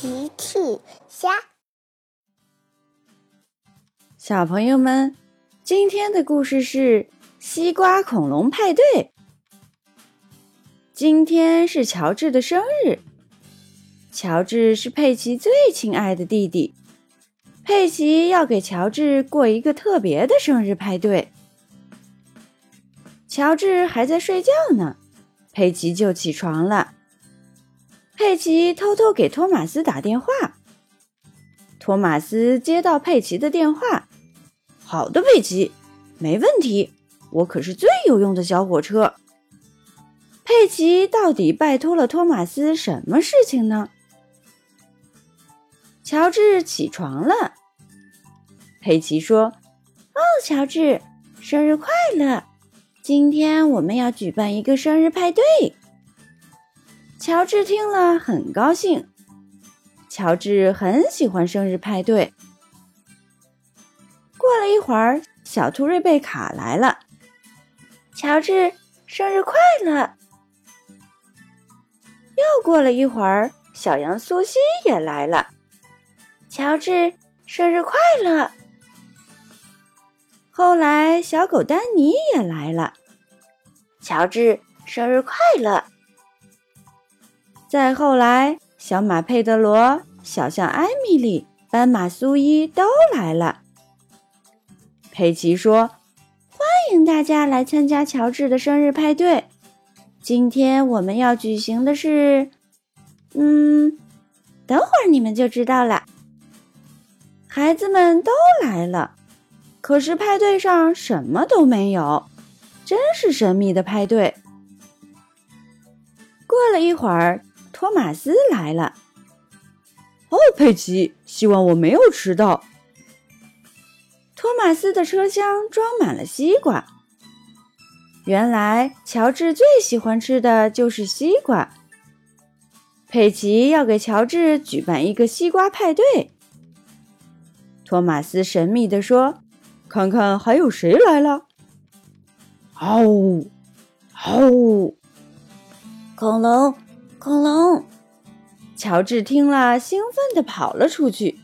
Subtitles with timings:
[0.00, 0.58] 奇趣
[1.10, 1.28] 虾，
[4.16, 5.14] 小朋友们，
[5.62, 9.12] 今天的故事是西瓜恐龙派对。
[10.94, 13.00] 今天是乔治的生日，
[14.10, 16.72] 乔治是佩奇最亲爱的弟弟，
[17.62, 21.28] 佩奇要给乔治过一个特别的生日派对。
[23.28, 24.96] 乔治还在睡觉呢，
[25.52, 26.94] 佩奇就起床了。
[28.20, 30.26] 佩奇偷偷给托马斯打电话。
[31.78, 34.10] 托马斯接到佩奇的电话
[34.84, 35.72] ：“好的，佩奇，
[36.18, 36.92] 没问题，
[37.30, 39.14] 我可是最有用的小火车。”
[40.44, 43.88] 佩奇到底拜托了托马斯什么事情呢？
[46.04, 47.54] 乔治起床了。
[48.82, 49.54] 佩奇说
[50.12, 51.00] ：“哦，乔治，
[51.40, 52.44] 生日快乐！
[53.02, 55.42] 今天我们要举办一个生日派对。”
[57.20, 59.10] 乔治听了很高兴。
[60.08, 62.32] 乔治很喜欢生日派对。
[64.38, 67.00] 过了一会儿，小兔瑞贝卡来了。
[68.14, 68.72] 乔治，
[69.06, 69.54] 生日快
[69.84, 70.14] 乐！
[72.36, 75.48] 又过了一会儿，小羊苏西也来了。
[76.48, 77.12] 乔治，
[77.44, 78.50] 生日快乐！
[80.50, 82.94] 后来，小狗丹尼也来了。
[84.00, 85.84] 乔治，生日快乐！
[87.70, 92.82] 再后来，小马佩德罗、小象艾米丽、斑马苏伊都
[93.14, 93.60] 来了。
[95.12, 95.92] 佩奇说
[96.50, 99.44] ：“欢迎大家来参加乔治的生日派对。
[100.20, 102.50] 今天我们要举行的是……
[103.34, 103.96] 嗯，
[104.66, 106.02] 等会儿你们就知道了。”
[107.46, 108.32] 孩子们都
[108.64, 109.12] 来了，
[109.80, 112.26] 可是派对上什么都没有，
[112.84, 114.34] 真是神秘的派对。
[116.48, 117.44] 过了一会儿。
[117.80, 118.92] 托马斯来了。
[120.28, 122.62] 哦，佩奇，希望我没有迟到。
[124.36, 126.84] 托马斯的车厢装满了西瓜。
[128.26, 131.72] 原来乔治最喜欢吃的就是西瓜。
[133.08, 136.30] 佩奇要给乔治举办一个西瓜派对。
[137.86, 139.38] 托马斯神秘地说
[139.88, 141.46] ：“看看还有谁来了。”
[142.76, 143.50] 嗷呜，
[144.12, 144.98] 嗷呜，
[146.14, 146.74] 恐龙。
[147.20, 147.84] 恐龙，
[148.74, 151.38] 乔治听了，兴奋地跑了出去。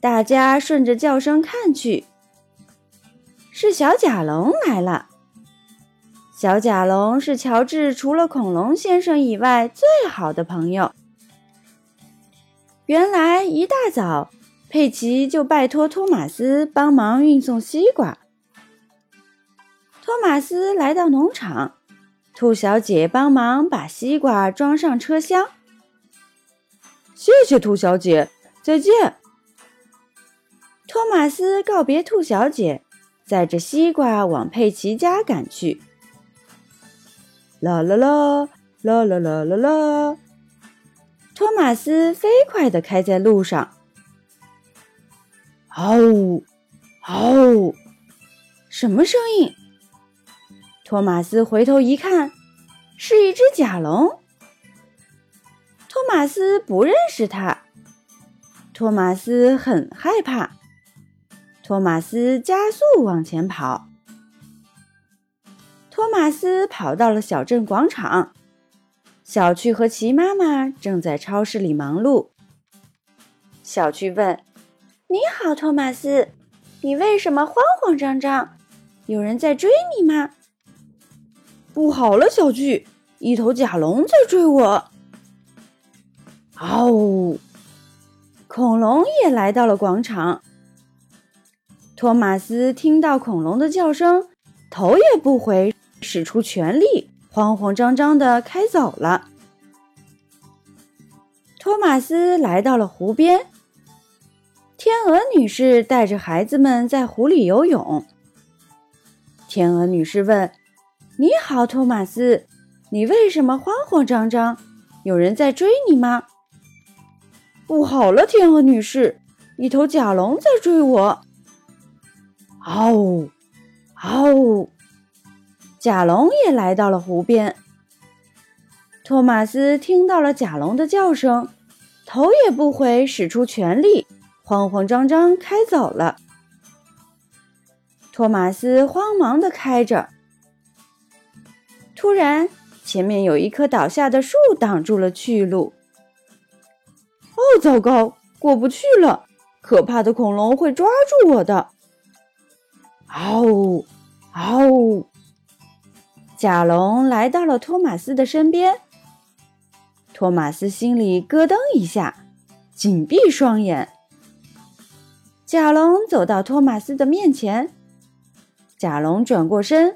[0.00, 2.06] 大家顺着叫声看去，
[3.52, 5.08] 是小甲龙来了。
[6.34, 10.94] 小甲龙是乔治除了恐龙先生以外最好的朋友。
[12.86, 14.30] 原来一大早，
[14.70, 18.16] 佩奇就拜托托马斯帮忙运送西瓜。
[20.00, 21.74] 托马斯来到农场。
[22.40, 25.50] 兔小姐帮忙把西瓜装上车厢。
[27.14, 28.30] 谢谢兔小姐，
[28.62, 29.18] 再见。
[30.88, 32.82] 托马斯告别兔小姐，
[33.26, 35.82] 载着西瓜往佩奇家赶去。
[37.60, 38.48] 啦啦啦
[38.80, 40.16] 啦啦啦啦啦！
[41.34, 43.76] 托马斯飞快地开在路上。
[45.68, 46.46] 嗷呜，
[47.02, 47.74] 嗷呜！
[48.70, 49.52] 什么声音？
[50.90, 52.32] 托马斯回头一看，
[52.96, 54.18] 是一只甲龙。
[55.88, 57.62] 托马斯不认识它，
[58.74, 60.50] 托马斯很害怕。
[61.62, 63.86] 托马斯加速往前跑。
[65.92, 68.32] 托马斯跑到了小镇广场，
[69.22, 72.30] 小趣和奇妈妈正在超市里忙碌。
[73.62, 74.40] 小趣问
[75.06, 76.30] ：“你好，托马斯，
[76.80, 78.56] 你为什么慌慌张张？
[79.06, 80.30] 有人在追你吗？”
[81.72, 82.86] 不好了，小巨，
[83.18, 84.84] 一头甲龙在追我！
[86.56, 87.38] 嗷呜！
[88.48, 90.42] 恐龙也来到了广场。
[91.96, 94.26] 托马斯听到恐龙的叫声，
[94.70, 99.28] 头也不回，使出全力，慌慌张张的开走了。
[101.58, 103.46] 托马斯来到了湖边，
[104.76, 108.04] 天鹅女士带着孩子们在湖里游泳。
[109.46, 110.50] 天鹅女士问。
[111.20, 112.46] 你好，托马斯，
[112.88, 114.56] 你为什么慌慌张张？
[115.04, 116.22] 有人在追你吗？
[117.66, 119.20] 不好了，天鹅女士，
[119.58, 121.20] 一头甲龙在追我！
[122.60, 123.30] 嗷呜，
[123.96, 124.70] 嗷呜！
[125.78, 127.54] 甲龙也来到了湖边。
[129.04, 131.50] 托马斯听到了甲龙的叫声，
[132.06, 134.06] 头也不回，使出全力，
[134.42, 136.16] 慌慌张张开走了。
[138.10, 140.08] 托马斯慌忙的开着。
[142.00, 142.48] 突然，
[142.82, 145.74] 前面有一棵倒下的树挡住了去路。
[147.34, 149.26] 哦糟糕，过不去了！
[149.60, 151.68] 可怕的恐龙会抓住我的！
[153.08, 153.84] 嗷呜，
[154.32, 155.08] 嗷呜！
[156.38, 158.78] 甲龙来到了托马斯的身边。
[160.14, 162.24] 托马斯心里咯噔一下，
[162.74, 163.90] 紧闭双眼。
[165.44, 167.70] 甲龙走到托马斯的面前，
[168.78, 169.94] 甲龙转过身，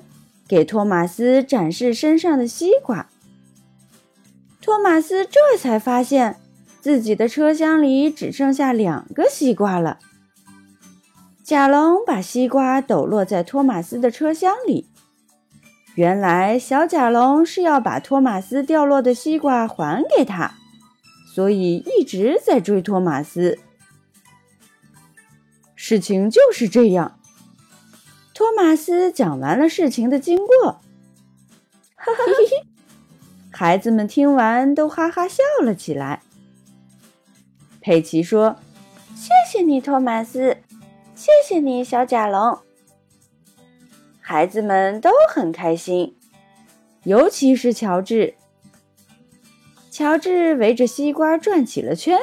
[0.49, 3.08] 给托马斯展示身上的西瓜。
[4.61, 6.41] 托马斯这才发现。
[6.85, 10.00] 自己的车厢里只剩下两个西瓜了。
[11.43, 14.91] 甲龙把西瓜抖落在托马斯的车厢里。
[15.94, 20.56] 原来小甲龙是要把托马斯掉落的西瓜还给他，
[21.35, 23.58] 所以一直在追托马斯。
[25.75, 27.19] 事情就是这样。
[28.44, 30.73] 托马斯讲完了事情的经过。
[31.94, 32.23] 哈哈，
[33.50, 36.20] 孩子们听完都哈哈笑了起来。
[37.81, 38.56] 佩奇说
[39.17, 40.58] ：“谢谢你，托马斯，
[41.14, 42.58] 谢谢你，小甲龙。”
[44.20, 46.14] 孩子们都很开心，
[47.05, 48.35] 尤其是乔治。
[49.91, 52.19] 乔治围着西瓜转起了圈，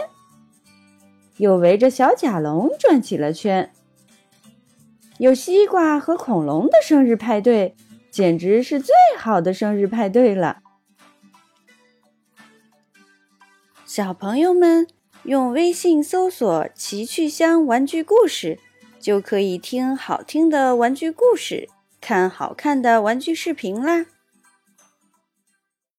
[1.37, 3.73] 又围着小甲龙转起了圈。
[5.21, 7.75] 有西瓜和恐龙的生日派对，
[8.09, 10.63] 简直是最好的生日派对了。
[13.85, 14.87] 小朋友们。
[15.23, 18.57] 用微信搜索“奇趣箱玩具故事”，
[18.99, 21.69] 就可以听好听的玩具故事，
[22.01, 24.07] 看好看的玩具视频啦。